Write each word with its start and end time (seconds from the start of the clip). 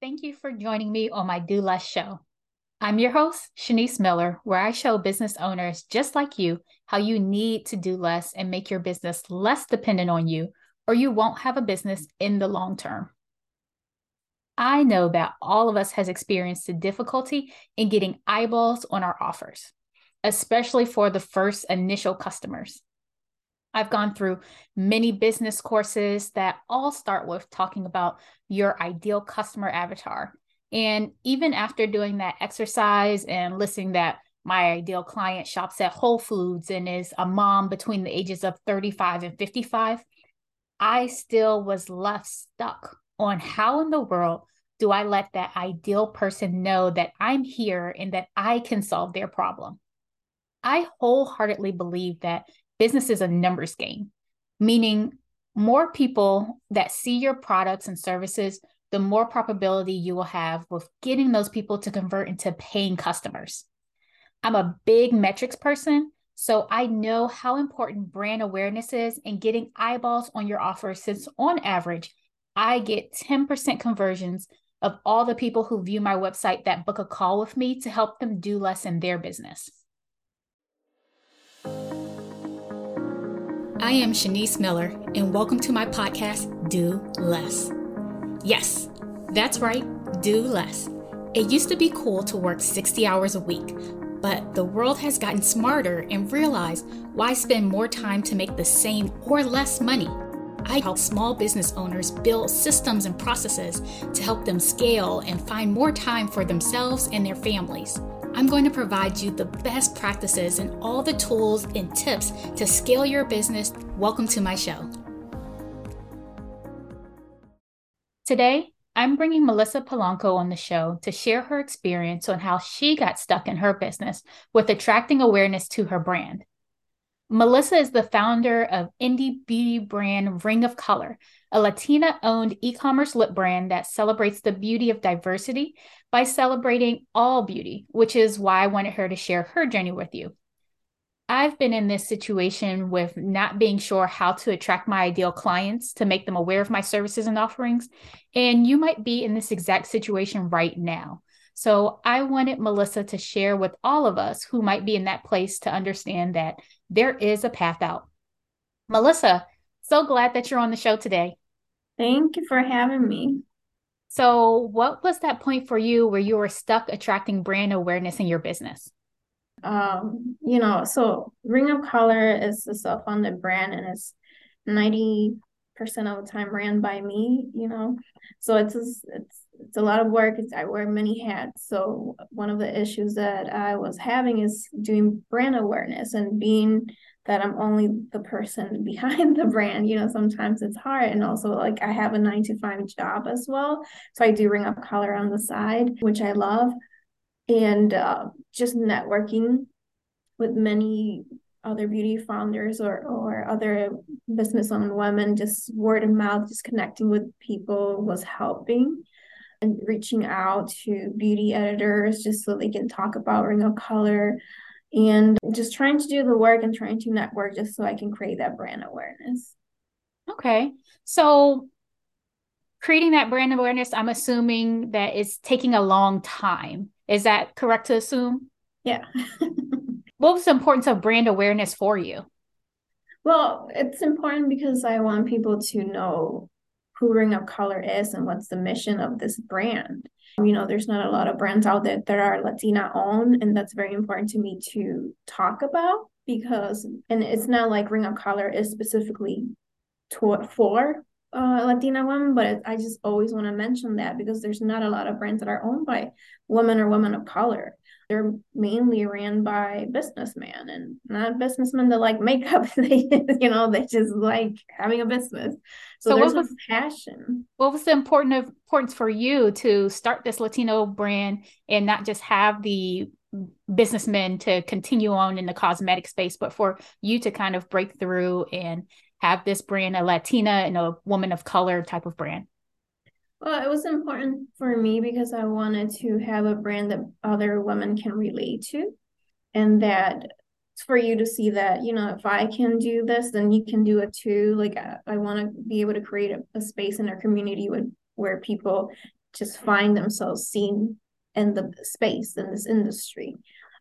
Thank 0.00 0.22
you 0.22 0.32
for 0.32 0.50
joining 0.50 0.90
me 0.90 1.10
on 1.10 1.26
my 1.26 1.40
Do 1.40 1.60
Less 1.60 1.86
show. 1.86 2.20
I'm 2.80 2.98
your 2.98 3.10
host, 3.10 3.50
Shanice 3.58 4.00
Miller, 4.00 4.40
where 4.44 4.58
I 4.58 4.70
show 4.70 4.96
business 4.96 5.36
owners 5.36 5.82
just 5.82 6.14
like 6.14 6.38
you 6.38 6.60
how 6.86 6.96
you 6.96 7.20
need 7.20 7.66
to 7.66 7.76
do 7.76 7.98
less 7.98 8.32
and 8.32 8.50
make 8.50 8.70
your 8.70 8.80
business 8.80 9.22
less 9.28 9.66
dependent 9.66 10.08
on 10.08 10.26
you, 10.26 10.54
or 10.88 10.94
you 10.94 11.10
won't 11.10 11.40
have 11.40 11.58
a 11.58 11.62
business 11.62 12.06
in 12.18 12.38
the 12.38 12.48
long 12.48 12.78
term. 12.78 13.10
I 14.56 14.84
know 14.84 15.10
that 15.10 15.34
all 15.42 15.68
of 15.68 15.76
us 15.76 15.92
has 15.92 16.08
experienced 16.08 16.66
the 16.66 16.72
difficulty 16.72 17.52
in 17.76 17.90
getting 17.90 18.20
eyeballs 18.26 18.86
on 18.90 19.02
our 19.04 19.18
offers, 19.20 19.70
especially 20.24 20.86
for 20.86 21.10
the 21.10 21.20
first 21.20 21.66
initial 21.68 22.14
customers. 22.14 22.80
I've 23.72 23.90
gone 23.90 24.14
through 24.14 24.40
many 24.76 25.12
business 25.12 25.60
courses 25.60 26.30
that 26.30 26.56
all 26.68 26.90
start 26.90 27.28
with 27.28 27.48
talking 27.50 27.86
about 27.86 28.18
your 28.48 28.80
ideal 28.82 29.20
customer 29.20 29.68
avatar. 29.68 30.34
And 30.72 31.12
even 31.24 31.54
after 31.54 31.86
doing 31.86 32.18
that 32.18 32.36
exercise 32.40 33.24
and 33.24 33.58
listening 33.58 33.92
that 33.92 34.18
my 34.44 34.72
ideal 34.72 35.02
client 35.02 35.46
shops 35.46 35.80
at 35.80 35.92
Whole 35.92 36.18
Foods 36.18 36.70
and 36.70 36.88
is 36.88 37.12
a 37.18 37.26
mom 37.26 37.68
between 37.68 38.04
the 38.04 38.16
ages 38.16 38.44
of 38.44 38.58
35 38.66 39.22
and 39.22 39.38
55, 39.38 40.02
I 40.78 41.08
still 41.08 41.62
was 41.62 41.90
left 41.90 42.26
stuck 42.26 42.96
on 43.18 43.38
how 43.38 43.80
in 43.82 43.90
the 43.90 44.00
world 44.00 44.42
do 44.78 44.90
I 44.90 45.04
let 45.04 45.28
that 45.34 45.54
ideal 45.56 46.06
person 46.06 46.62
know 46.62 46.90
that 46.90 47.12
I'm 47.20 47.44
here 47.44 47.94
and 47.96 48.14
that 48.14 48.28
I 48.34 48.60
can 48.60 48.80
solve 48.80 49.12
their 49.12 49.28
problem. 49.28 49.78
I 50.62 50.86
wholeheartedly 50.98 51.72
believe 51.72 52.20
that 52.20 52.44
business 52.80 53.10
is 53.10 53.20
a 53.20 53.28
numbers 53.28 53.76
game, 53.76 54.10
meaning 54.58 55.12
more 55.54 55.92
people 55.92 56.60
that 56.70 56.90
see 56.90 57.18
your 57.18 57.34
products 57.34 57.86
and 57.88 57.98
services, 57.98 58.58
the 58.90 58.98
more 58.98 59.26
probability 59.26 59.92
you 59.92 60.14
will 60.14 60.22
have 60.22 60.64
with 60.70 60.88
getting 61.02 61.30
those 61.30 61.50
people 61.50 61.78
to 61.78 61.90
convert 61.90 62.26
into 62.26 62.50
paying 62.52 62.96
customers. 62.96 63.66
I'm 64.42 64.54
a 64.54 64.76
big 64.86 65.12
metrics 65.12 65.56
person, 65.56 66.10
so 66.34 66.66
I 66.70 66.86
know 66.86 67.28
how 67.28 67.56
important 67.56 68.10
brand 68.10 68.40
awareness 68.40 68.94
is 68.94 69.20
and 69.26 69.42
getting 69.42 69.72
eyeballs 69.76 70.30
on 70.34 70.48
your 70.48 70.58
offer 70.58 70.94
since 70.94 71.28
on 71.38 71.58
average, 71.58 72.14
I 72.56 72.78
get 72.78 73.12
10% 73.12 73.78
conversions 73.78 74.48
of 74.80 74.98
all 75.04 75.26
the 75.26 75.34
people 75.34 75.64
who 75.64 75.84
view 75.84 76.00
my 76.00 76.14
website 76.14 76.64
that 76.64 76.86
book 76.86 76.98
a 76.98 77.04
call 77.04 77.40
with 77.40 77.58
me 77.58 77.78
to 77.80 77.90
help 77.90 78.18
them 78.18 78.40
do 78.40 78.58
less 78.58 78.86
in 78.86 79.00
their 79.00 79.18
business. 79.18 79.68
I 83.82 83.92
am 83.92 84.12
Shanice 84.12 84.60
Miller, 84.60 84.92
and 85.14 85.32
welcome 85.32 85.58
to 85.60 85.72
my 85.72 85.86
podcast, 85.86 86.68
Do 86.68 87.02
Less. 87.18 87.70
Yes, 88.44 88.90
that's 89.32 89.58
right, 89.58 89.82
do 90.20 90.42
less. 90.42 90.90
It 91.32 91.50
used 91.50 91.70
to 91.70 91.76
be 91.76 91.88
cool 91.88 92.22
to 92.24 92.36
work 92.36 92.60
60 92.60 93.06
hours 93.06 93.36
a 93.36 93.40
week, 93.40 93.74
but 94.20 94.54
the 94.54 94.62
world 94.62 94.98
has 94.98 95.18
gotten 95.18 95.40
smarter 95.40 96.06
and 96.10 96.30
realized 96.30 96.86
why 97.14 97.32
spend 97.32 97.68
more 97.68 97.88
time 97.88 98.22
to 98.24 98.34
make 98.34 98.54
the 98.54 98.64
same 98.66 99.10
or 99.22 99.42
less 99.42 99.80
money. 99.80 100.10
I 100.66 100.80
help 100.80 100.98
small 100.98 101.34
business 101.34 101.72
owners 101.72 102.10
build 102.10 102.50
systems 102.50 103.06
and 103.06 103.18
processes 103.18 103.80
to 104.12 104.22
help 104.22 104.44
them 104.44 104.60
scale 104.60 105.20
and 105.20 105.40
find 105.48 105.72
more 105.72 105.90
time 105.90 106.28
for 106.28 106.44
themselves 106.44 107.08
and 107.14 107.24
their 107.24 107.34
families. 107.34 107.98
I'm 108.32 108.46
going 108.46 108.64
to 108.64 108.70
provide 108.70 109.18
you 109.18 109.30
the 109.32 109.44
best 109.44 109.96
practices 109.96 110.60
and 110.60 110.70
all 110.82 111.02
the 111.02 111.12
tools 111.12 111.64
and 111.74 111.94
tips 111.94 112.30
to 112.56 112.66
scale 112.66 113.04
your 113.04 113.24
business. 113.24 113.72
Welcome 113.96 114.28
to 114.28 114.40
my 114.40 114.54
show. 114.54 114.88
Today, 118.26 118.72
I'm 118.94 119.16
bringing 119.16 119.44
Melissa 119.44 119.80
Polanco 119.80 120.36
on 120.36 120.48
the 120.48 120.56
show 120.56 121.00
to 121.02 121.10
share 121.10 121.42
her 121.42 121.58
experience 121.58 122.28
on 122.28 122.38
how 122.38 122.58
she 122.58 122.94
got 122.94 123.18
stuck 123.18 123.48
in 123.48 123.56
her 123.56 123.74
business 123.74 124.22
with 124.52 124.70
attracting 124.70 125.20
awareness 125.20 125.66
to 125.68 125.84
her 125.86 125.98
brand. 125.98 126.44
Melissa 127.28 127.76
is 127.76 127.90
the 127.90 128.04
founder 128.04 128.64
of 128.64 128.90
indie 129.02 129.44
beauty 129.44 129.80
brand 129.80 130.44
Ring 130.44 130.64
of 130.64 130.76
Color, 130.76 131.18
a 131.52 131.60
Latina 131.60 132.18
owned 132.22 132.56
e 132.60 132.72
commerce 132.72 133.14
lip 133.14 133.34
brand 133.34 133.70
that 133.70 133.86
celebrates 133.86 134.40
the 134.40 134.52
beauty 134.52 134.90
of 134.90 135.00
diversity 135.00 135.74
by 136.12 136.24
celebrating 136.24 137.06
all 137.14 137.42
beauty, 137.42 137.86
which 137.88 138.16
is 138.16 138.38
why 138.38 138.62
I 138.62 138.68
wanted 138.68 138.94
her 138.94 139.08
to 139.08 139.16
share 139.16 139.42
her 139.42 139.66
journey 139.66 139.92
with 139.92 140.14
you. 140.14 140.34
I've 141.28 141.58
been 141.60 141.72
in 141.72 141.86
this 141.86 142.08
situation 142.08 142.90
with 142.90 143.16
not 143.16 143.60
being 143.60 143.78
sure 143.78 144.08
how 144.08 144.32
to 144.32 144.50
attract 144.50 144.88
my 144.88 145.02
ideal 145.02 145.30
clients 145.30 145.92
to 145.94 146.04
make 146.04 146.26
them 146.26 146.34
aware 146.34 146.60
of 146.60 146.70
my 146.70 146.80
services 146.80 147.28
and 147.28 147.38
offerings. 147.38 147.88
And 148.34 148.66
you 148.66 148.78
might 148.78 149.04
be 149.04 149.24
in 149.24 149.34
this 149.34 149.52
exact 149.52 149.86
situation 149.86 150.50
right 150.50 150.76
now. 150.76 151.22
So 151.54 152.00
I 152.04 152.22
wanted 152.22 152.58
Melissa 152.58 153.04
to 153.04 153.18
share 153.18 153.56
with 153.56 153.72
all 153.84 154.06
of 154.06 154.18
us 154.18 154.42
who 154.42 154.60
might 154.60 154.84
be 154.84 154.96
in 154.96 155.04
that 155.04 155.22
place 155.22 155.60
to 155.60 155.72
understand 155.72 156.34
that 156.34 156.56
there 156.88 157.16
is 157.16 157.44
a 157.44 157.50
path 157.50 157.80
out. 157.80 158.08
Melissa, 158.88 159.46
so 159.82 160.06
glad 160.06 160.34
that 160.34 160.50
you're 160.50 160.58
on 160.58 160.70
the 160.70 160.76
show 160.76 160.96
today. 160.96 161.36
Thank 162.00 162.36
you 162.38 162.46
for 162.48 162.58
having 162.58 163.06
me. 163.06 163.42
So, 164.08 164.56
what 164.72 165.04
was 165.04 165.18
that 165.18 165.40
point 165.40 165.68
for 165.68 165.76
you 165.76 166.08
where 166.08 166.18
you 166.18 166.38
were 166.38 166.48
stuck 166.48 166.88
attracting 166.88 167.42
brand 167.42 167.74
awareness 167.74 168.18
in 168.20 168.26
your 168.26 168.38
business? 168.38 168.90
Um, 169.62 170.38
you 170.40 170.60
know, 170.60 170.84
so 170.84 171.34
Ring 171.44 171.70
of 171.70 171.82
Color 171.82 172.36
is 172.36 172.66
a 172.66 172.74
self-funded 172.74 173.42
brand 173.42 173.74
and 173.74 173.86
it's 173.86 174.14
90% 174.66 175.34
of 176.06 176.24
the 176.24 176.30
time 176.32 176.48
ran 176.54 176.80
by 176.80 177.02
me, 177.02 177.50
you 177.54 177.68
know. 177.68 177.98
So 178.38 178.56
it's 178.56 178.74
it's 178.74 179.02
it's 179.58 179.76
a 179.76 179.82
lot 179.82 180.00
of 180.00 180.10
work. 180.10 180.36
It's, 180.38 180.54
I 180.54 180.64
wear 180.64 180.88
many 180.88 181.22
hats. 181.22 181.68
So 181.68 182.16
one 182.30 182.48
of 182.48 182.58
the 182.58 182.80
issues 182.80 183.16
that 183.16 183.52
I 183.52 183.76
was 183.76 183.98
having 183.98 184.38
is 184.38 184.66
doing 184.80 185.22
brand 185.28 185.54
awareness 185.54 186.14
and 186.14 186.40
being 186.40 186.86
that 187.30 187.44
I'm 187.44 187.60
only 187.60 187.88
the 188.10 188.18
person 188.18 188.82
behind 188.84 189.36
the 189.36 189.44
brand. 189.44 189.88
You 189.88 190.00
know, 190.00 190.08
sometimes 190.08 190.62
it's 190.62 190.76
hard. 190.76 191.12
And 191.12 191.22
also, 191.22 191.50
like, 191.50 191.80
I 191.80 191.92
have 191.92 192.12
a 192.12 192.18
nine 192.18 192.42
to 192.44 192.58
five 192.58 192.84
job 192.86 193.28
as 193.28 193.46
well. 193.48 193.84
So 194.16 194.24
I 194.24 194.32
do 194.32 194.50
ring 194.50 194.64
of 194.64 194.80
color 194.80 195.14
on 195.14 195.30
the 195.30 195.38
side, 195.38 195.92
which 196.00 196.20
I 196.20 196.32
love. 196.32 196.72
And 197.48 197.94
uh, 197.94 198.26
just 198.52 198.76
networking 198.76 199.66
with 200.38 200.50
many 200.50 201.22
other 201.62 201.86
beauty 201.86 202.16
founders 202.16 202.80
or, 202.80 203.04
or 203.06 203.48
other 203.48 203.90
business 204.34 204.72
owned 204.72 204.96
women, 204.96 205.36
just 205.36 205.72
word 205.72 206.02
of 206.02 206.10
mouth, 206.10 206.48
just 206.48 206.64
connecting 206.64 207.10
with 207.10 207.30
people 207.38 208.02
was 208.02 208.24
helping 208.24 209.04
and 209.62 209.78
reaching 209.86 210.24
out 210.24 210.70
to 210.70 211.12
beauty 211.16 211.52
editors 211.54 212.24
just 212.24 212.44
so 212.44 212.56
they 212.56 212.70
can 212.70 212.88
talk 212.88 213.14
about 213.14 213.46
ring 213.46 213.62
of 213.62 213.76
color 213.76 214.38
and 214.92 215.38
just 215.52 215.72
trying 215.72 215.98
to 215.98 216.06
do 216.06 216.24
the 216.24 216.36
work 216.36 216.62
and 216.62 216.74
trying 216.74 217.00
to 217.00 217.12
network 217.12 217.54
just 217.54 217.76
so 217.76 217.84
I 217.84 217.94
can 217.94 218.10
create 218.10 218.38
that 218.38 218.56
brand 218.56 218.84
awareness. 218.86 219.54
Okay. 220.30 220.72
So 221.04 221.68
creating 222.80 223.12
that 223.12 223.30
brand 223.30 223.52
awareness, 223.52 223.92
I'm 223.94 224.08
assuming 224.08 224.92
that 224.92 225.14
it's 225.14 225.38
taking 225.38 225.74
a 225.74 225.80
long 225.80 226.22
time. 226.22 226.90
Is 227.08 227.24
that 227.24 227.54
correct 227.54 227.86
to 227.86 227.96
assume? 227.96 228.50
Yeah. 228.84 229.04
what 230.18 230.34
was 230.34 230.44
the 230.44 230.50
importance 230.50 230.86
of 230.86 231.02
brand 231.02 231.28
awareness 231.28 231.74
for 231.74 231.96
you? 231.96 232.24
Well, 233.22 233.68
it's 233.74 234.02
important 234.02 234.48
because 234.48 234.84
I 234.84 235.00
want 235.00 235.26
people 235.26 235.60
to 235.60 235.84
know 235.84 236.48
who 236.96 237.12
Ring 237.12 237.34
of 237.34 237.46
Color 237.46 237.80
is 237.80 238.14
and 238.14 238.26
what's 238.26 238.48
the 238.48 238.56
mission 238.56 239.00
of 239.00 239.18
this 239.18 239.38
brand. 239.38 240.06
You 240.38 240.52
know, 240.52 240.66
there's 240.66 240.88
not 240.88 241.06
a 241.06 241.10
lot 241.10 241.28
of 241.28 241.38
brands 241.38 241.66
out 241.66 241.84
there 241.84 242.02
that 242.06 242.18
are 242.18 242.42
Latina 242.42 242.90
owned, 242.94 243.42
and 243.42 243.56
that's 243.56 243.74
very 243.74 243.92
important 243.92 244.30
to 244.30 244.38
me 244.38 244.60
to 244.72 245.14
talk 245.26 245.62
about 245.62 246.10
because, 246.26 246.86
and 247.08 247.22
it's 247.22 247.48
not 247.48 247.70
like 247.70 247.90
Ring 247.90 248.04
of 248.04 248.14
Color 248.14 248.48
is 248.48 248.70
specifically 248.70 249.48
to, 250.10 250.48
for 250.50 251.04
uh, 251.32 251.62
Latina 251.64 252.06
women, 252.06 252.34
but 252.34 252.46
it, 252.46 252.62
I 252.64 252.76
just 252.76 252.98
always 253.04 253.32
want 253.32 253.46
to 253.46 253.52
mention 253.52 253.96
that 253.96 254.18
because 254.18 254.42
there's 254.42 254.60
not 254.60 254.82
a 254.82 254.90
lot 254.90 255.06
of 255.06 255.18
brands 255.18 255.40
that 255.40 255.48
are 255.48 255.62
owned 255.62 255.86
by 255.86 256.10
women 256.48 256.80
or 256.80 256.88
women 256.88 257.14
of 257.14 257.24
color. 257.24 257.76
They're 258.10 258.32
mainly 258.56 259.06
ran 259.06 259.44
by 259.44 259.86
businessmen 259.88 260.68
and 260.68 260.96
not 261.08 261.38
businessmen 261.38 261.90
that 261.90 262.00
like 262.00 262.20
makeup. 262.20 262.66
they, 262.76 263.08
you 263.40 263.48
know, 263.48 263.70
they 263.70 263.86
just 263.86 264.12
like 264.12 264.56
having 264.68 265.00
a 265.00 265.06
business. 265.06 265.54
So, 266.00 266.10
so 266.10 266.16
what 266.16 266.34
was, 266.34 266.52
passion. 266.68 267.46
What 267.56 267.72
was 267.72 267.84
the 267.84 267.92
important 267.92 268.34
importance 268.34 268.94
for 268.94 269.08
you 269.08 269.52
to 269.52 269.88
start 269.88 270.24
this 270.24 270.40
Latino 270.40 270.86
brand 270.86 271.44
and 271.68 271.86
not 271.86 272.04
just 272.04 272.20
have 272.22 272.62
the 272.62 273.08
businessmen 273.72 274.38
to 274.38 274.62
continue 274.62 275.12
on 275.12 275.38
in 275.38 275.46
the 275.46 275.54
cosmetic 275.54 276.08
space, 276.08 276.36
but 276.36 276.52
for 276.52 276.80
you 277.00 277.20
to 277.20 277.30
kind 277.30 277.54
of 277.54 277.70
break 277.70 277.96
through 278.00 278.46
and 278.46 278.88
have 279.20 279.44
this 279.44 279.62
brand, 279.62 279.94
a 279.94 280.02
Latina 280.02 280.50
and 280.50 280.76
a 280.76 280.96
woman 281.04 281.30
of 281.30 281.44
color 281.44 281.82
type 281.84 282.06
of 282.06 282.16
brand? 282.16 282.48
Well, 283.40 283.62
it 283.64 283.68
was 283.68 283.86
important 283.86 284.48
for 284.58 284.76
me 284.76 285.00
because 285.00 285.32
I 285.32 285.44
wanted 285.44 285.90
to 285.96 286.18
have 286.18 286.44
a 286.44 286.54
brand 286.54 286.90
that 286.90 287.00
other 287.24 287.60
women 287.60 287.96
can 287.96 288.12
relate 288.12 288.66
to 288.70 288.90
and 289.54 289.82
that 289.82 290.26
for 290.86 290.96
you 290.96 291.16
to 291.16 291.26
see 291.26 291.50
that, 291.50 291.82
you 291.82 291.94
know, 291.94 292.14
if 292.18 292.26
I 292.26 292.46
can 292.46 292.78
do 292.78 293.04
this, 293.04 293.30
then 293.30 293.50
you 293.50 293.64
can 293.64 293.82
do 293.82 294.00
it 294.00 294.12
too. 294.12 294.54
Like 294.56 294.76
I, 294.76 294.96
I 295.06 295.16
want 295.16 295.40
to 295.40 295.62
be 295.62 295.80
able 295.80 295.94
to 295.94 296.00
create 296.00 296.32
a, 296.32 296.40
a 296.54 296.60
space 296.60 296.98
in 296.98 297.08
our 297.08 297.20
community 297.20 297.70
with, 297.70 297.90
where 298.14 298.40
people 298.40 298.90
just 299.34 299.60
find 299.60 299.96
themselves 299.96 300.48
seen 300.48 300.96
in 301.34 301.54
the 301.54 301.72
space 301.82 302.36
in 302.36 302.50
this 302.50 302.66
industry. 302.66 303.36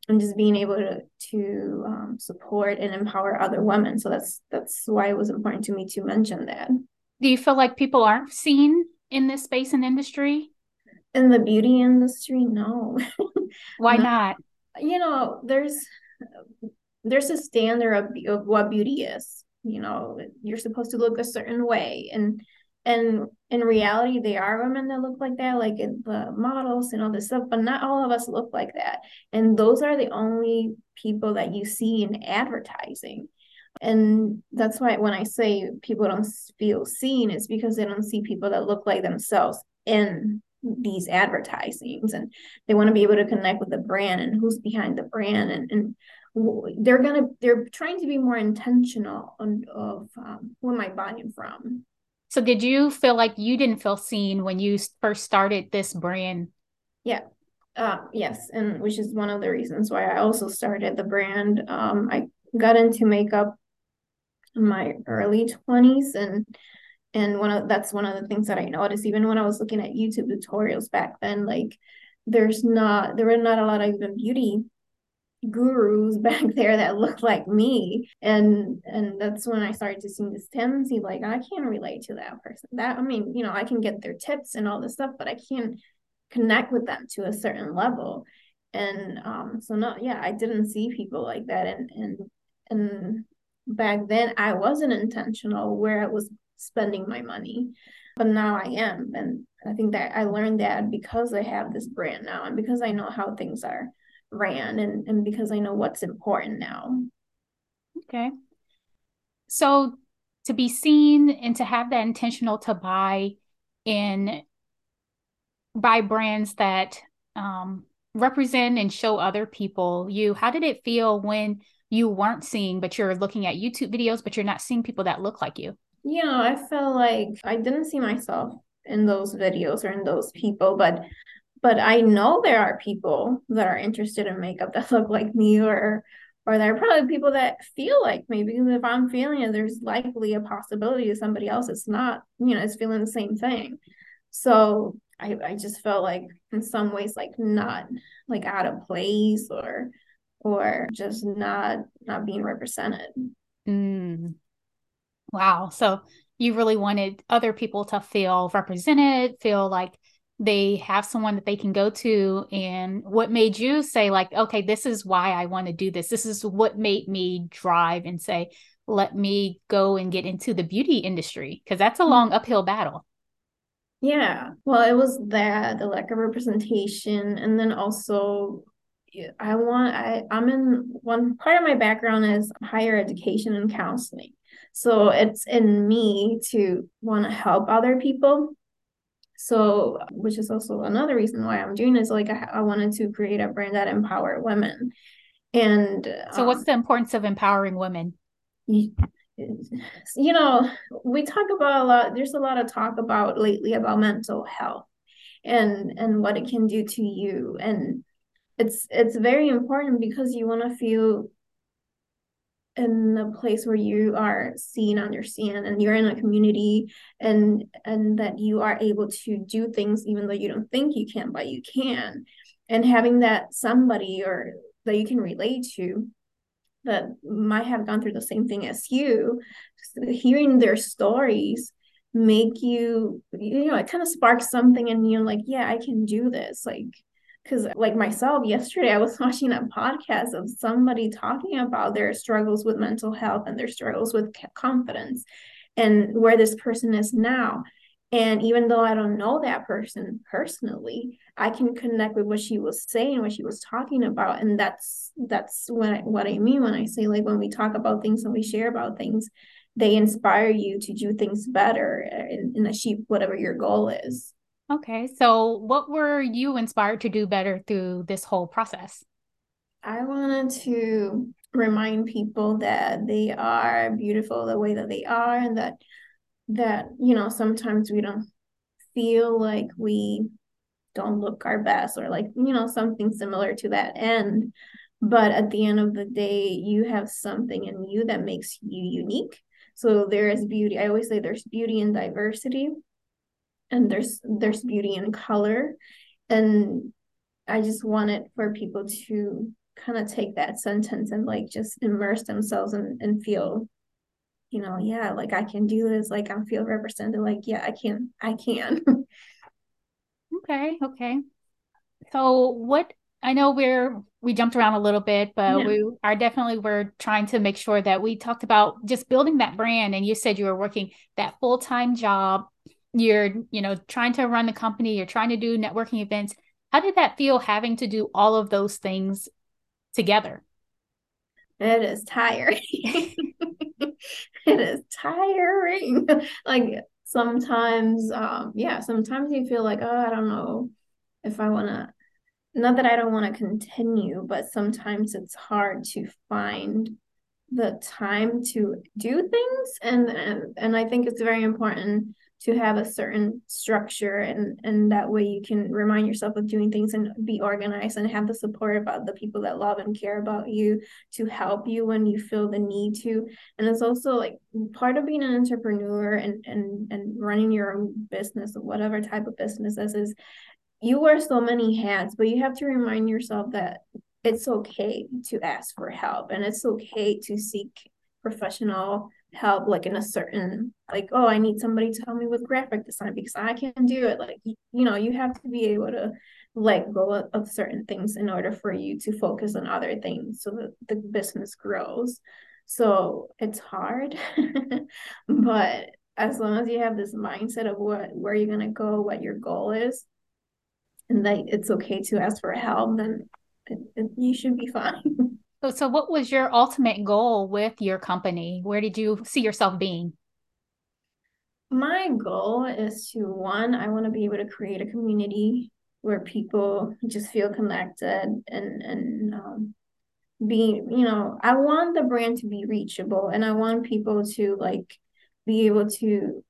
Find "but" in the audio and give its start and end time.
27.49-27.61, 85.17-85.27, 98.17-98.27, 122.79-122.97, 124.23-124.37, 130.77-131.03, 131.61-131.77, 221.31-221.47, 285.01-285.31, 315.35-315.59, 344.27-344.51, 372.15-372.27, 395.27-395.89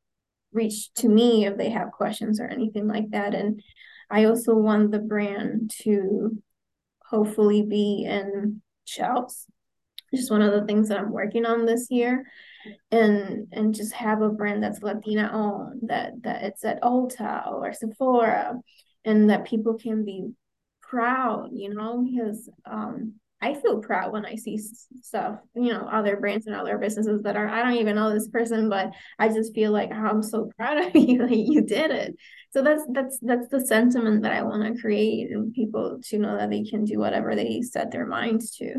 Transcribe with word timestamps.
reach 0.54 0.94
to 0.96 1.10
me 1.10 1.46
if 1.46 1.58
they 1.58 1.72
have 1.72 1.92
questions 1.92 2.40
or 2.40 2.46
anything 2.46 2.88
like 2.88 3.10
that. 3.10 3.34
And 3.34 3.62
I 4.10 4.26
also 4.26 4.54
want 4.54 4.92
the 4.92 5.00
brand 5.00 5.72
to 5.82 6.38
hopefully 7.06 7.64
be 7.64 8.06
in 8.08 8.62
shelves 8.90 9.46
just 10.14 10.32
one 10.32 10.42
of 10.42 10.54
the 10.54 10.66
things 10.66 10.90
that 10.90 11.00
i'm 11.00 11.12
working 11.12 11.46
on 11.46 11.66
this 11.66 11.88
year. 11.90 12.26
And 12.92 13.48
and 13.54 13.74
just 13.74 13.94
have 13.94 14.22
a 14.22 14.30
brand 14.30 14.62
that's 14.62 14.84
latina 14.84 15.30
owned 15.32 15.88
that 15.88 16.22
that 16.24 16.44
it's 16.44 16.66
at 16.66 16.82
ulta 16.82 17.48
or 17.48 17.72
sephora 17.72 18.60
and 19.06 19.30
that 19.30 19.46
people 19.46 19.76
can 19.76 20.04
be 20.04 20.34
proud 20.82 21.52
you 21.54 21.74
know 21.74 22.06
because 22.06 22.50
um 22.66 23.14
I 23.42 23.54
feel 23.54 23.80
proud 23.80 24.12
when 24.12 24.26
I 24.26 24.36
see 24.36 24.60
stuff, 25.02 25.38
you 25.56 25.72
know, 25.72 25.88
other 25.92 26.18
brands 26.18 26.46
and 26.46 26.56
other 26.56 26.78
businesses 26.78 27.22
that 27.24 27.38
are, 27.38 27.48
I 27.48 27.64
don't 27.64 27.78
even 27.78 27.96
know 27.96 28.12
this 28.14 28.28
person, 28.28 28.70
but 28.70 28.92
I 29.18 29.30
just 29.30 29.54
feel 29.56 29.72
like 29.72 29.92
oh, 29.94 29.96
I'm 29.96 30.22
so 30.22 30.52
proud 30.58 30.78
of 30.78 30.96
you 30.96 31.20
that 31.20 31.38
you 31.38 31.62
did 31.62 31.92
it. 31.92 32.16
So 32.52 32.62
that's 32.62 32.84
that's 32.92 33.18
that's 33.22 33.48
the 33.50 33.66
sentiment 33.66 34.24
that 34.24 34.34
I 34.34 34.42
want 34.42 34.64
to 34.64 34.82
create 34.82 35.32
and 35.32 35.54
people 35.54 36.00
to 36.06 36.18
know 36.18 36.38
that 36.38 36.50
they 36.50 36.64
can 36.64 36.84
do 36.84 37.00
whatever 37.00 37.36
they 37.36 37.62
set 37.62 37.92
their 37.92 38.06
minds 38.06 38.56
to. 38.58 38.74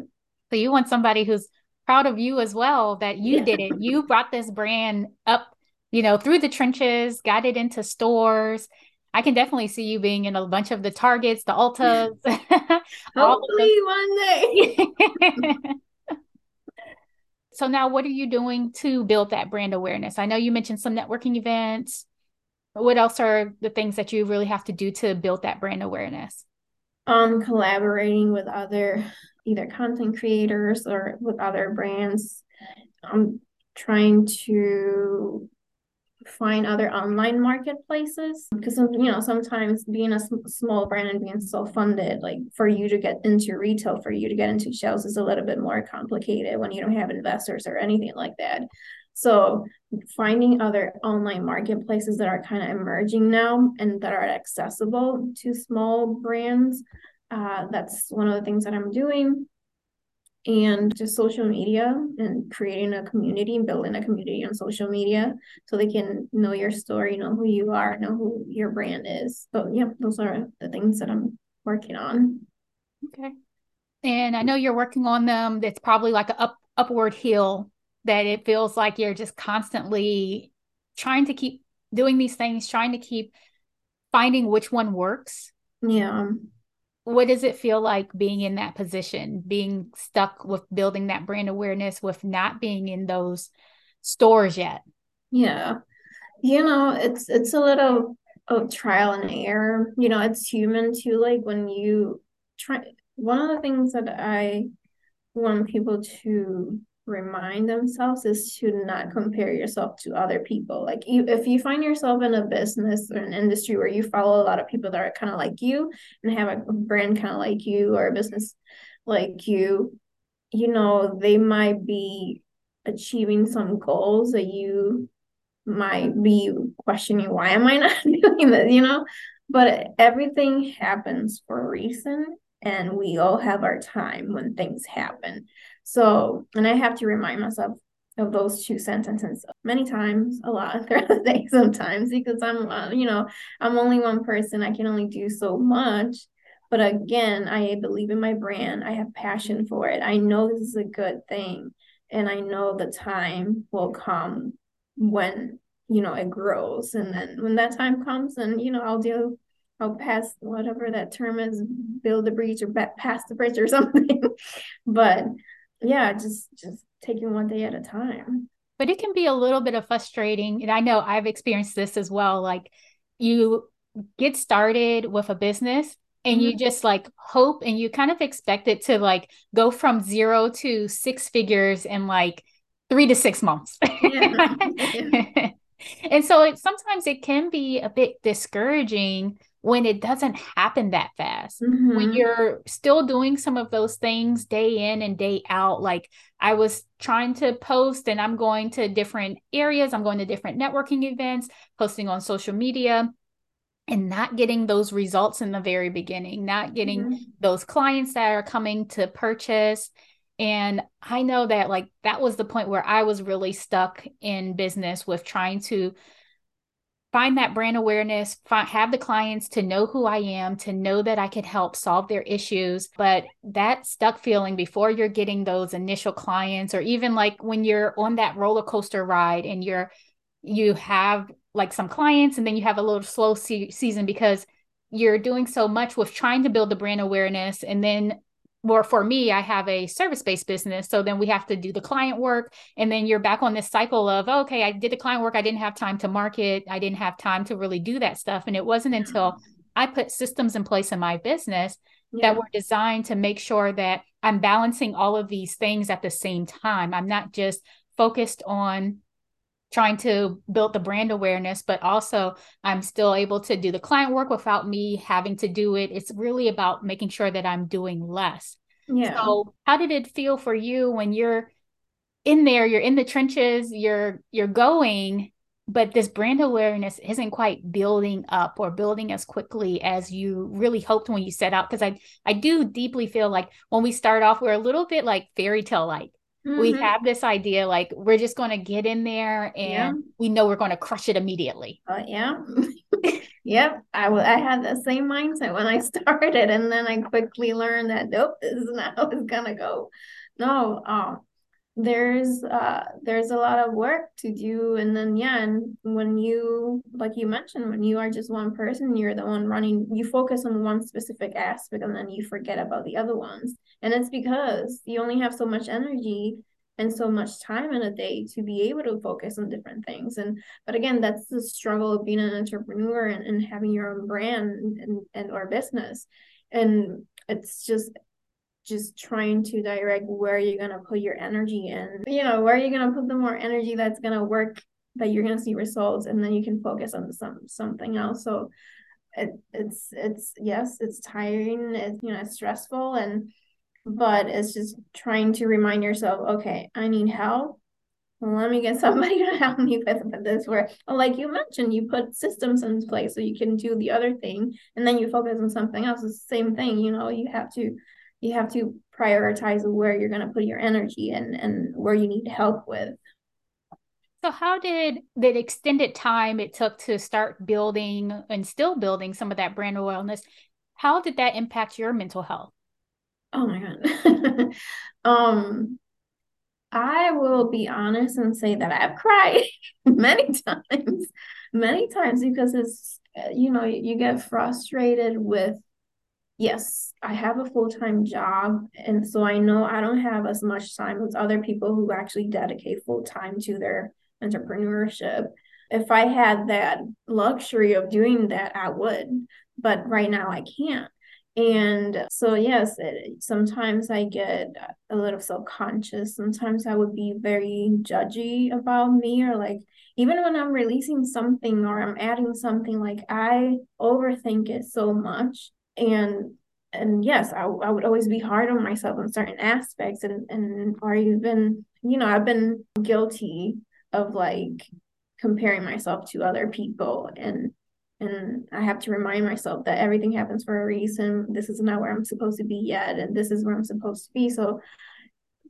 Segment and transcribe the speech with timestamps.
[0.51, 1.49] So you want somebody who's
[1.87, 3.45] proud of you as well that you yeah.
[3.45, 3.73] did it.
[3.79, 5.47] You brought this brand up,
[5.91, 8.69] you know, through the trenches, got it into stores
[9.13, 12.11] I can definitely see you being in a bunch of the Targets, the Ultas.
[13.17, 14.87] Hopefully one day.
[17.53, 20.19] so now what are you doing to build that brand awareness?
[20.19, 22.07] I know you mentioned some networking events.
[22.73, 25.83] What else are the things that you really have to do to build that brand
[25.83, 26.45] awareness?
[27.07, 29.05] Um, collaborating with other
[29.45, 32.45] either content creators or with other brands.
[33.03, 33.41] I'm
[33.75, 35.49] trying to
[36.27, 38.49] find other online marketplaces?
[38.55, 42.99] Because you know sometimes being a small brand and being self-funded like for you to
[42.99, 46.59] get into retail for you to get into shelves is a little bit more complicated
[46.59, 48.63] when you don't have investors or anything like that.
[49.15, 49.67] So
[50.17, 55.55] finding other online marketplaces that are kind of emerging now and that are accessible to
[55.55, 56.83] small brands
[57.31, 59.47] uh, that's one of the things that i'm doing
[60.47, 65.35] and just social media and creating a community and building a community on social media
[65.67, 69.47] so they can know your story, know who you are, know who your brand is.
[69.53, 72.41] So, yeah, those are the things that I'm working on.
[73.09, 73.33] Okay.
[74.03, 75.63] And I know you're working on them.
[75.63, 77.71] It's probably like an up upward hill
[78.07, 80.53] that it feels like you're just constantly
[80.97, 83.35] trying to keep doing these things, trying to keep
[84.11, 85.53] finding which one works.
[85.83, 86.31] Yeah
[87.15, 91.49] what does it feel like being in that position being stuck with building that brand
[91.49, 93.51] awareness with not being in those
[94.03, 94.83] stores yet?
[95.31, 95.79] Yeah.
[96.43, 98.17] You know it's it's a little
[98.49, 99.93] of trial and error.
[99.97, 102.23] You know it's human too like when you
[102.59, 102.81] try
[103.17, 104.65] one of the things that i
[105.35, 110.85] want people to remind themselves is to not compare yourself to other people.
[110.85, 114.41] Like you, if you find yourself in a business or an industry where you follow
[114.41, 115.91] a lot of people that are kind of like you
[116.23, 118.55] and have a brand kind of like you or a business
[119.07, 119.99] like you,
[120.53, 122.43] you know, they might be
[122.87, 125.09] achieving some goals that you
[125.67, 126.53] might be
[126.85, 129.05] questioning why am I not doing this, you know?
[129.49, 135.47] But everything happens for a reason and we all have our time when things happen.
[135.91, 137.77] So, and I have to remind myself
[138.17, 142.93] of those two sentences many times, a lot throughout the day sometimes because I'm, uh,
[142.93, 143.27] you know,
[143.61, 144.63] I'm only one person.
[144.63, 146.15] I can only do so much.
[146.71, 148.85] But again, I believe in my brand.
[148.85, 150.01] I have passion for it.
[150.01, 151.73] I know this is a good thing.
[152.09, 154.53] And I know the time will come
[154.97, 156.95] when, you know, it grows.
[156.95, 159.37] And then when that time comes, and, you know, I'll do,
[159.81, 164.23] I'll pass whatever that term is, build a bridge or pass the bridge or something.
[164.87, 165.25] but
[165.83, 168.49] yeah, just, just taking one day at a time.
[168.79, 170.63] But it can be a little bit of frustrating.
[170.63, 172.41] And I know I've experienced this as well.
[172.41, 172.71] Like
[173.19, 173.69] you
[174.19, 176.51] get started with a business and mm-hmm.
[176.51, 180.49] you just like hope and you kind of expect it to like go from zero
[180.49, 182.43] to six figures in like
[182.89, 183.79] three to six months.
[184.03, 184.55] Yeah.
[184.79, 185.51] yeah.
[186.11, 191.11] and so it, sometimes it can be a bit discouraging when it doesn't happen that
[191.17, 191.61] fast.
[191.61, 191.97] Mm-hmm.
[191.97, 196.09] When you're still doing some of those things day in and day out, like
[196.41, 200.59] I was trying to post and I'm going to different areas, I'm going to different
[200.59, 201.49] networking events,
[201.79, 203.11] posting on social media
[203.87, 207.23] and not getting those results in the very beginning, not getting mm-hmm.
[207.41, 209.91] those clients that are coming to purchase.
[210.39, 214.57] And I know that like that was the point where I was really stuck in
[214.57, 215.95] business with trying to
[217.13, 221.03] find that brand awareness, find, have the clients to know who I am, to know
[221.03, 222.89] that I can help solve their issues.
[222.97, 227.95] But that stuck feeling before you're getting those initial clients, or even like when you're
[227.99, 229.91] on that roller coaster ride and you're
[230.43, 234.47] you have like some clients and then you have a little slow se- season because
[234.91, 238.21] you're doing so much with trying to build the brand awareness and then
[238.63, 241.81] or for me i have a service-based business so then we have to do the
[241.81, 244.97] client work and then you're back on this cycle of oh, okay i did the
[244.97, 247.99] client work i didn't have time to market i didn't have time to really do
[247.99, 249.37] that stuff and it wasn't until
[249.75, 251.77] i put systems in place in my business
[252.13, 252.29] yeah.
[252.29, 256.11] that were designed to make sure that i'm balancing all of these things at the
[256.11, 257.61] same time i'm not just
[257.97, 258.99] focused on
[259.73, 264.13] trying to build the brand awareness, but also I'm still able to do the client
[264.13, 265.91] work without me having to do it.
[265.93, 268.57] It's really about making sure that I'm doing less.
[268.89, 269.15] Yeah.
[269.15, 271.51] So how did it feel for you when you're
[272.25, 275.31] in there, you're in the trenches, you're you're going,
[275.69, 280.81] but this brand awareness isn't quite building up or building as quickly as you really
[280.81, 284.23] hoped when you set out because I I do deeply feel like when we start
[284.23, 286.11] off we're a little bit like fairy tale like
[286.47, 286.61] Mm-hmm.
[286.61, 289.93] We have this idea like we're just going to get in there and yeah.
[290.19, 291.83] we know we're going to crush it immediately.
[291.87, 292.39] Uh, yeah.
[293.45, 293.83] yep.
[293.93, 297.91] I, w- I had the same mindset when I started and then I quickly learned
[297.91, 299.91] that nope, this is not how it's going to go.
[300.39, 301.21] No, um,
[301.77, 304.77] there's uh there's a lot of work to do.
[304.77, 308.97] And then yeah and when you like you mentioned when you are just one person
[308.97, 312.85] you're the one running you focus on one specific aspect and then you forget about
[312.85, 313.57] the other ones.
[313.83, 316.37] And it's because you only have so much energy
[316.77, 320.19] and so much time in a day to be able to focus on different things.
[320.19, 324.07] And but again that's the struggle of being an entrepreneur and, and having your own
[324.07, 326.07] brand and, and or business.
[326.51, 327.93] And it's just
[328.71, 332.55] just trying to direct where you're going to put your energy in you know where
[332.55, 334.63] are you're going to put the more energy that's going to work
[334.97, 338.25] that you're going to see results and then you can focus on some something else
[338.25, 338.51] so
[339.17, 343.33] it, it's it's yes it's tiring it's you know it's stressful and
[343.85, 347.61] but it's just trying to remind yourself okay i need help
[348.21, 350.71] let me get somebody to help me with, with this work.
[350.87, 354.55] Like you mentioned, you put systems in place so you can do the other thing
[354.77, 356.03] and then you focus on something else.
[356.03, 357.77] It's the same thing, you know, you have to
[358.21, 362.09] you have to prioritize where you're going to put your energy and and where you
[362.09, 362.95] need help with.
[364.23, 369.31] So how did the extended time it took to start building and still building some
[369.31, 370.23] of that brand awareness
[370.81, 372.55] how did that impact your mental health?
[373.35, 374.55] Oh my god.
[375.05, 375.79] Um
[376.73, 379.43] i will be honest and say that i've cried
[379.85, 381.07] many times
[381.53, 383.01] many times because it's
[383.35, 385.57] you know you get frustrated with
[386.41, 388.67] yes, I have a full time job.
[388.75, 392.29] And so I know I don't have as much time as other people who actually
[392.29, 393.93] dedicate full time to their
[394.25, 395.27] entrepreneurship.
[395.71, 399.27] If I had that luxury of doing that, I would.
[399.59, 400.91] But right now I can't.
[401.37, 404.49] And so, yes, it, sometimes I get
[404.89, 406.17] a little self conscious.
[406.17, 409.61] Sometimes I would be very judgy about me, or like,
[409.97, 415.53] even when I'm releasing something or I'm adding something, like, I overthink it so much
[415.81, 416.35] and
[416.73, 420.77] and yes I, I would always be hard on myself in certain aspects and and
[420.83, 423.57] or even you know i've been guilty
[423.93, 424.63] of like
[425.19, 427.53] comparing myself to other people and
[428.01, 431.27] and I have to remind myself that everything happens for a reason.
[431.35, 434.07] This is not where I'm supposed to be yet, and this is where I'm supposed
[434.07, 434.31] to be.
[434.31, 434.61] So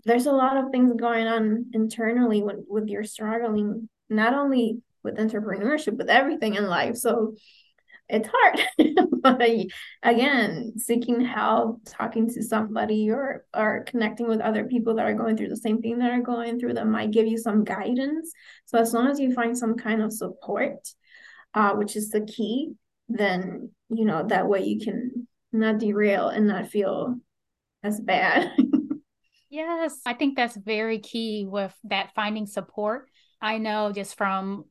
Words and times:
there's 0.05 0.27
a 0.27 0.33
lot 0.33 0.57
of 0.57 0.71
things 0.71 0.93
going 0.99 1.29
on 1.29 1.67
internally 1.73 2.43
when 2.43 2.65
with 2.69 2.89
your 2.89 3.05
struggling, 3.05 3.89
not 4.09 4.35
only 4.35 4.83
with 5.05 5.17
entrepreneurship, 5.17 5.97
with 5.97 6.11
everything 6.11 6.57
in 6.57 6.67
life. 6.67 6.97
So 6.97 7.35
it's 8.11 8.29
hard. 8.33 8.61
but 9.23 9.51
again, 10.03 10.73
seeking 10.77 11.21
help, 11.21 11.81
talking 11.87 12.29
to 12.31 12.43
somebody 12.43 13.11
or 13.11 13.45
or 13.55 13.85
connecting 13.87 14.29
with 14.29 14.41
other 14.41 14.65
people 14.65 14.95
that 14.95 15.07
are 15.07 15.15
going 15.15 15.37
through 15.37 15.49
the 15.49 15.57
same 15.57 15.81
thing 15.81 15.99
that 15.99 16.11
are 16.11 16.21
going 16.21 16.59
through 16.59 16.75
that 16.75 16.87
might 16.87 17.13
give 17.13 17.27
you 17.27 17.39
some 17.39 17.65
guidance. 17.65 18.33
So 18.67 18.79
as 18.79 18.93
long 18.93 19.09
as 19.09 19.21
you 19.21 19.33
find 19.33 19.57
some 19.57 19.77
kind 19.77 20.03
of 20.03 20.13
support, 20.13 20.89
uh, 21.55 21.75
which 21.75 21.97
is 21.97 22.11
the 22.11 22.23
key, 22.23 22.75
then 23.09 23.71
you 23.89 24.05
know 24.05 24.25
that 24.27 24.49
way 24.49 24.65
you 24.65 24.81
can 24.81 25.27
not 25.53 25.79
derail 25.79 26.29
and 26.29 26.47
not 26.47 26.69
feel 26.69 27.17
as 27.83 28.01
bad. 28.01 28.53
yes, 29.51 30.01
I 30.05 30.15
think 30.15 30.37
that's 30.37 30.57
very 30.57 30.99
key 30.99 31.47
with 31.49 31.75
that 31.85 32.15
finding 32.15 32.47
support. 32.47 33.09
I 33.41 33.59
know 33.59 33.93
just 33.93 34.17
from 34.17 34.65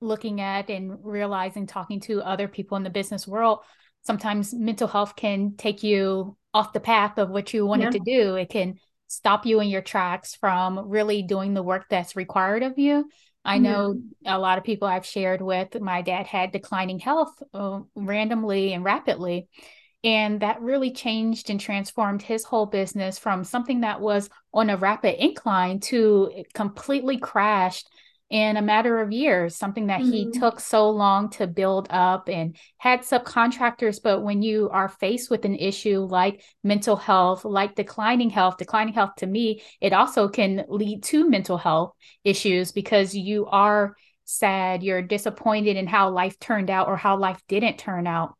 looking 0.00 0.40
at 0.40 0.70
and 0.70 0.98
realizing 1.02 1.66
talking 1.66 2.00
to 2.00 2.22
other 2.22 2.48
people 2.48 2.76
in 2.76 2.82
the 2.82 2.90
business 2.90 3.26
world 3.26 3.60
sometimes 4.02 4.54
mental 4.54 4.88
health 4.88 5.16
can 5.16 5.54
take 5.56 5.82
you 5.82 6.36
off 6.54 6.72
the 6.72 6.80
path 6.80 7.18
of 7.18 7.30
what 7.30 7.52
you 7.52 7.66
wanted 7.66 7.84
yeah. 7.84 7.90
to 7.90 7.98
do 8.00 8.34
it 8.36 8.48
can 8.48 8.74
stop 9.08 9.46
you 9.46 9.60
in 9.60 9.68
your 9.68 9.82
tracks 9.82 10.34
from 10.34 10.88
really 10.88 11.22
doing 11.22 11.54
the 11.54 11.62
work 11.62 11.86
that's 11.88 12.16
required 12.16 12.62
of 12.62 12.78
you 12.78 13.08
i 13.44 13.58
know 13.58 13.98
yeah. 14.20 14.36
a 14.36 14.38
lot 14.38 14.58
of 14.58 14.64
people 14.64 14.86
i've 14.86 15.06
shared 15.06 15.40
with 15.40 15.80
my 15.80 16.02
dad 16.02 16.26
had 16.26 16.52
declining 16.52 16.98
health 16.98 17.42
uh, 17.54 17.80
randomly 17.94 18.72
and 18.72 18.84
rapidly 18.84 19.48
and 20.04 20.40
that 20.40 20.60
really 20.60 20.92
changed 20.92 21.50
and 21.50 21.58
transformed 21.58 22.22
his 22.22 22.44
whole 22.44 22.66
business 22.66 23.18
from 23.18 23.42
something 23.42 23.80
that 23.80 24.00
was 24.00 24.28
on 24.52 24.70
a 24.70 24.76
rapid 24.76 25.22
incline 25.22 25.80
to 25.80 26.44
completely 26.54 27.18
crashed 27.18 27.88
in 28.28 28.56
a 28.56 28.62
matter 28.62 29.00
of 29.00 29.12
years, 29.12 29.56
something 29.56 29.86
that 29.86 30.00
mm-hmm. 30.00 30.10
he 30.10 30.30
took 30.32 30.58
so 30.58 30.90
long 30.90 31.30
to 31.30 31.46
build 31.46 31.86
up 31.90 32.28
and 32.28 32.56
had 32.76 33.02
subcontractors. 33.02 34.02
But 34.02 34.22
when 34.22 34.42
you 34.42 34.68
are 34.70 34.88
faced 34.88 35.30
with 35.30 35.44
an 35.44 35.54
issue 35.54 36.00
like 36.00 36.42
mental 36.64 36.96
health, 36.96 37.44
like 37.44 37.76
declining 37.76 38.30
health, 38.30 38.56
declining 38.56 38.94
health 38.94 39.16
to 39.18 39.26
me, 39.26 39.62
it 39.80 39.92
also 39.92 40.28
can 40.28 40.64
lead 40.68 41.04
to 41.04 41.28
mental 41.30 41.56
health 41.56 41.92
issues 42.24 42.72
because 42.72 43.14
you 43.14 43.46
are 43.46 43.94
sad, 44.24 44.82
you're 44.82 45.02
disappointed 45.02 45.76
in 45.76 45.86
how 45.86 46.10
life 46.10 46.36
turned 46.40 46.68
out 46.68 46.88
or 46.88 46.96
how 46.96 47.16
life 47.16 47.40
didn't 47.48 47.78
turn 47.78 48.08
out. 48.08 48.34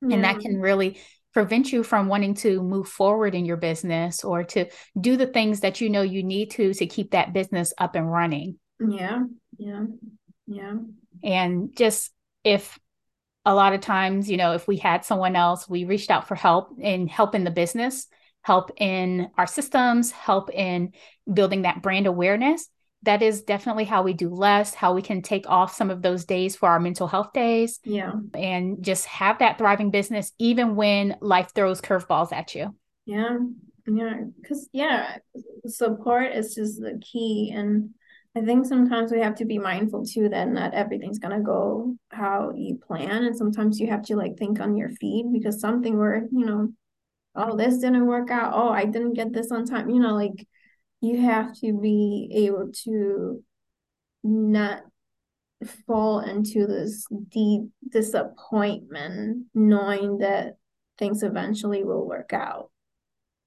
Yeah. 0.00 0.14
And 0.14 0.24
that 0.24 0.40
can 0.40 0.58
really 0.58 0.98
prevent 1.34 1.70
you 1.70 1.82
from 1.82 2.08
wanting 2.08 2.32
to 2.34 2.62
move 2.62 2.88
forward 2.88 3.34
in 3.34 3.44
your 3.44 3.58
business 3.58 4.24
or 4.24 4.44
to 4.44 4.66
do 4.98 5.18
the 5.18 5.26
things 5.26 5.60
that 5.60 5.82
you 5.82 5.90
know 5.90 6.00
you 6.02 6.22
need 6.22 6.50
to 6.52 6.72
to 6.72 6.86
keep 6.86 7.10
that 7.10 7.34
business 7.34 7.74
up 7.76 7.94
and 7.94 8.10
running. 8.10 8.58
Yeah. 8.80 9.24
Yeah. 9.58 9.84
Yeah. 10.46 10.74
And 11.22 11.76
just 11.76 12.10
if 12.44 12.78
a 13.44 13.54
lot 13.54 13.72
of 13.72 13.80
times, 13.80 14.30
you 14.30 14.36
know, 14.36 14.52
if 14.52 14.68
we 14.68 14.76
had 14.76 15.04
someone 15.04 15.36
else, 15.36 15.68
we 15.68 15.84
reached 15.84 16.10
out 16.10 16.28
for 16.28 16.34
help 16.34 16.78
in 16.78 17.08
help 17.08 17.34
in 17.34 17.44
the 17.44 17.50
business, 17.50 18.06
help 18.42 18.70
in 18.76 19.30
our 19.36 19.46
systems, 19.46 20.10
help 20.10 20.50
in 20.50 20.92
building 21.32 21.62
that 21.62 21.82
brand 21.82 22.06
awareness. 22.06 22.68
That 23.04 23.22
is 23.22 23.42
definitely 23.42 23.84
how 23.84 24.02
we 24.02 24.12
do 24.12 24.28
less, 24.28 24.74
how 24.74 24.92
we 24.92 25.02
can 25.02 25.22
take 25.22 25.48
off 25.48 25.74
some 25.74 25.90
of 25.90 26.02
those 26.02 26.24
days 26.24 26.56
for 26.56 26.68
our 26.68 26.80
mental 26.80 27.06
health 27.06 27.32
days. 27.32 27.78
Yeah. 27.84 28.12
And 28.34 28.82
just 28.82 29.06
have 29.06 29.38
that 29.38 29.56
thriving 29.56 29.90
business, 29.90 30.32
even 30.38 30.74
when 30.74 31.16
life 31.20 31.52
throws 31.54 31.80
curveballs 31.80 32.32
at 32.32 32.54
you. 32.54 32.74
Yeah. 33.06 33.38
Yeah. 33.86 34.14
Cause 34.46 34.68
yeah, 34.72 35.18
support 35.66 36.32
is 36.32 36.54
just 36.54 36.80
the 36.80 37.00
key. 37.00 37.52
And 37.54 37.94
I 38.38 38.44
think 38.44 38.66
sometimes 38.66 39.10
we 39.10 39.20
have 39.20 39.34
to 39.36 39.44
be 39.44 39.58
mindful 39.58 40.04
too 40.04 40.28
then 40.28 40.54
that 40.54 40.72
everything's 40.72 41.18
gonna 41.18 41.40
go 41.40 41.96
how 42.10 42.52
you 42.54 42.76
plan. 42.76 43.24
And 43.24 43.36
sometimes 43.36 43.80
you 43.80 43.88
have 43.88 44.02
to 44.04 44.16
like 44.16 44.36
think 44.38 44.60
on 44.60 44.76
your 44.76 44.90
feet 44.90 45.26
because 45.32 45.60
something 45.60 45.98
where, 45.98 46.28
you 46.30 46.46
know, 46.46 46.72
oh, 47.34 47.56
this 47.56 47.78
didn't 47.78 48.06
work 48.06 48.30
out. 48.30 48.52
Oh, 48.54 48.68
I 48.68 48.84
didn't 48.84 49.14
get 49.14 49.32
this 49.32 49.50
on 49.50 49.66
time. 49.66 49.90
You 49.90 50.00
know, 50.00 50.14
like 50.14 50.46
you 51.00 51.20
have 51.22 51.52
to 51.60 51.72
be 51.80 52.30
able 52.32 52.70
to 52.84 53.42
not 54.22 54.82
fall 55.86 56.20
into 56.20 56.66
this 56.66 57.06
deep 57.30 57.62
disappointment 57.88 59.46
knowing 59.54 60.18
that 60.18 60.54
things 60.96 61.22
eventually 61.22 61.82
will 61.82 62.06
work 62.06 62.32
out. 62.32 62.70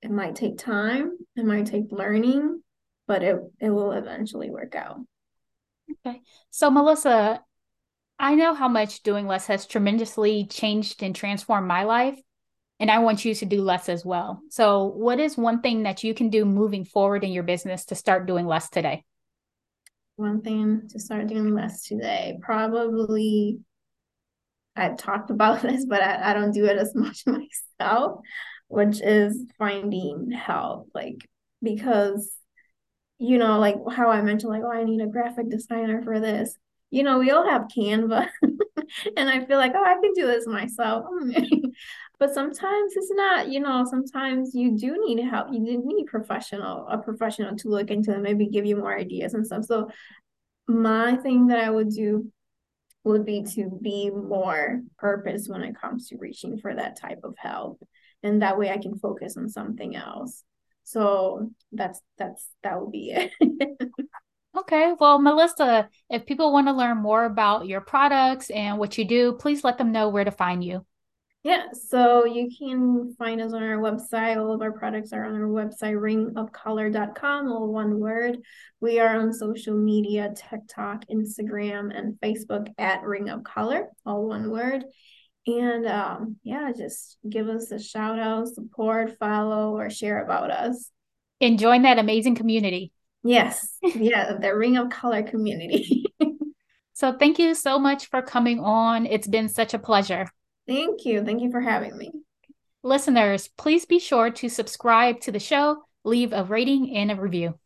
It 0.02 0.12
might 0.12 0.36
take 0.36 0.58
time, 0.58 1.18
it 1.36 1.46
might 1.46 1.68
take 1.68 1.92
learning, 1.92 2.62
but 3.12 3.24
it 3.24 3.36
it 3.60 3.70
will 3.70 3.92
eventually 3.92 4.50
work 4.50 4.74
out. 4.74 5.02
Okay. 6.08 6.22
So 6.50 6.72
Melissa, 6.72 7.44
I 8.18 8.36
know 8.36 8.54
how 8.54 8.70
much 8.70 9.04
doing 9.04 9.28
less 9.28 9.48
has 9.48 9.68
tremendously 9.68 10.46
changed 10.46 11.04
and 11.04 11.14
transformed 11.14 11.68
my 11.68 11.84
life, 11.84 12.18
and 12.80 12.90
I 12.90 13.00
want 13.00 13.26
you 13.26 13.36
to 13.36 13.46
do 13.46 13.64
less 13.64 13.90
as 13.90 14.06
well. 14.06 14.40
So, 14.50 14.86
what 14.86 15.20
is 15.20 15.38
one 15.38 15.60
thing 15.60 15.84
that 15.84 16.06
you 16.06 16.14
can 16.14 16.30
do 16.30 16.46
moving 16.46 16.86
forward 16.86 17.26
in 17.26 17.34
your 17.34 17.44
business 17.44 17.84
to 17.88 17.96
start 17.96 18.28
doing 18.28 18.48
less 18.48 18.70
today? 18.70 19.04
One 20.16 20.42
thing 20.42 20.84
to 20.92 20.98
start 20.98 21.28
doing 21.28 21.54
less 21.54 21.84
today, 21.84 22.40
probably 22.42 23.60
I've 24.78 24.96
talked 24.96 25.32
about 25.32 25.62
this, 25.64 25.84
but 25.84 26.02
I, 26.02 26.32
I 26.32 26.34
don't 26.34 26.54
do 26.54 26.64
it 26.64 26.78
as 26.78 26.96
much 26.96 27.24
myself, 27.80 28.22
which 28.70 29.02
is 29.02 29.38
finding 29.60 30.32
help. 30.32 30.88
Like, 30.96 31.28
because 31.62 32.38
you 33.22 33.38
know, 33.38 33.60
like 33.60 33.76
how 33.92 34.10
I 34.10 34.24
mentioned, 34.24 34.52
like, 34.52 34.64
oh, 34.66 34.72
I 34.72 34.84
need 34.84 35.00
a 35.00 35.06
graphic 35.06 35.48
designer 35.48 36.02
for 36.02 36.20
this. 36.20 36.58
You 36.90 37.04
know, 37.04 37.20
we 37.20 37.30
all 37.30 37.48
have 37.48 37.68
Canva, 37.68 38.28
and 39.16 39.30
I 39.30 39.46
feel 39.46 39.60
like, 39.60 39.74
oh, 39.76 39.84
I 39.84 39.94
can 40.02 40.12
do 40.14 40.26
this 40.26 40.48
myself. 40.48 41.06
but 42.20 42.34
sometimes 42.34 42.94
it's 42.96 43.12
not, 43.12 43.48
you 43.48 43.60
know, 43.60 43.86
sometimes 43.88 44.56
you 44.56 44.76
do 44.76 44.98
need 45.06 45.24
help. 45.24 45.50
You 45.52 45.64
do 45.64 45.84
need 45.86 46.08
professional, 46.08 46.88
a 46.88 46.98
professional 46.98 47.56
to 47.58 47.70
look 47.70 47.92
into 47.92 48.12
and 48.12 48.24
maybe 48.24 48.48
give 48.48 48.66
you 48.66 48.78
more 48.78 48.98
ideas 48.98 49.36
and 49.36 49.46
stuff. 49.46 49.66
So 49.66 49.90
my 50.68 51.16
thing 51.18 51.48
that 51.48 51.60
I 51.60 51.70
would 51.70 51.90
do 51.90 52.32
would 53.04 53.24
be 53.24 53.44
to 53.54 53.70
be 53.82 54.10
more 54.10 54.82
purpose 54.98 55.48
when 55.48 55.62
it 55.62 55.80
comes 55.80 56.08
to 56.08 56.18
reaching 56.18 56.58
for 56.58 56.74
that 56.74 57.00
type 57.00 57.20
of 57.24 57.36
help. 57.38 57.88
And 58.24 58.42
that 58.42 58.58
way 58.58 58.72
I 58.72 58.80
can 58.80 58.98
focus 58.98 59.38
on 59.38 59.48
something 59.48 59.96
else. 59.96 60.44
So 60.84 61.52
that's 61.72 62.02
that's 62.18 62.48
that 62.64 62.82
would 62.82 62.92
be 62.92 63.12
it. 63.12 63.32
okay. 64.58 64.94
Well, 65.00 65.20
Melissa, 65.20 65.90
if 66.10 66.26
people 66.26 66.52
want 66.52 66.68
to 66.68 66.74
learn 66.74 66.98
more 66.98 67.26
about 67.26 67.68
your 67.68 67.82
products 67.82 68.50
and 68.50 68.78
what 68.78 68.98
you 68.98 69.06
do, 69.06 69.34
please 69.34 69.64
let 69.64 69.78
them 69.78 69.92
know 69.92 70.10
where 70.10 70.26
to 70.26 70.32
find 70.32 70.64
you. 70.64 70.86
Yeah, 71.44 71.72
so 71.74 72.26
you 72.26 72.52
can 72.56 73.16
find 73.18 73.42
us 73.42 73.52
on 73.52 73.64
our 73.64 73.80
website. 73.80 74.38
All 74.38 74.54
of 74.54 74.62
our 74.62 74.72
products 74.72 75.12
are 75.12 75.26
on 75.26 75.34
our 75.34 75.48
website, 75.48 75.96
ringofcolor.com, 75.96 77.52
all 77.52 77.74
one 77.74 78.00
word. 78.00 78.38
We 78.80 79.00
are 79.00 79.20
on 79.20 79.34
social 79.34 79.76
media, 79.76 80.32
TikTok, 80.36 81.06
Instagram, 81.08 81.98
and 81.98 82.14
Facebook 82.22 82.72
at 82.78 83.02
Ring 83.02 83.30
of 83.30 83.44
Color, 83.44 83.88
all 84.06 84.28
one 84.28 84.52
word. 84.52 84.84
And 85.48 85.88
um, 85.88 86.36
yeah, 86.44 86.72
just 86.76 87.18
give 87.28 87.48
us 87.48 87.72
a 87.72 87.80
shout 87.80 88.20
out, 88.20 88.48
support, 88.48 89.18
follow, 89.18 89.76
or 89.76 89.90
share 89.90 90.24
about 90.24 90.52
us. 90.52 90.92
And 91.40 91.58
join 91.58 91.82
that 91.84 91.98
amazing 91.98 92.36
community. 92.36 92.92
Yes. 93.24 93.78
Yeah, 93.82 94.34
the 94.42 94.56
Ring 94.56 94.78
of 94.78 94.90
Color 94.90 95.24
community. 95.24 96.06
so 96.94 97.14
thank 97.14 97.40
you 97.40 97.56
so 97.56 97.80
much 97.80 98.08
for 98.08 98.22
coming 98.22 98.60
on. 98.60 99.06
It's 99.06 99.28
been 99.28 99.50
such 99.50 99.74
a 99.74 99.80
pleasure. 99.80 100.28
Thank 100.68 101.06
you. 101.06 101.24
Thank 101.24 101.42
you 101.42 101.52
for 101.52 101.62
having 101.62 101.98
me. 101.98 102.12
Listeners, 102.84 103.50
please 103.58 103.86
be 103.86 104.00
sure 104.00 104.32
to 104.32 104.50
subscribe 104.50 105.20
to 105.22 105.32
the 105.32 105.40
show, 105.40 105.84
leave 106.04 106.34
a 106.34 106.44
rating 106.44 106.96
and 106.96 107.12
a 107.12 107.16
review. 107.16 107.60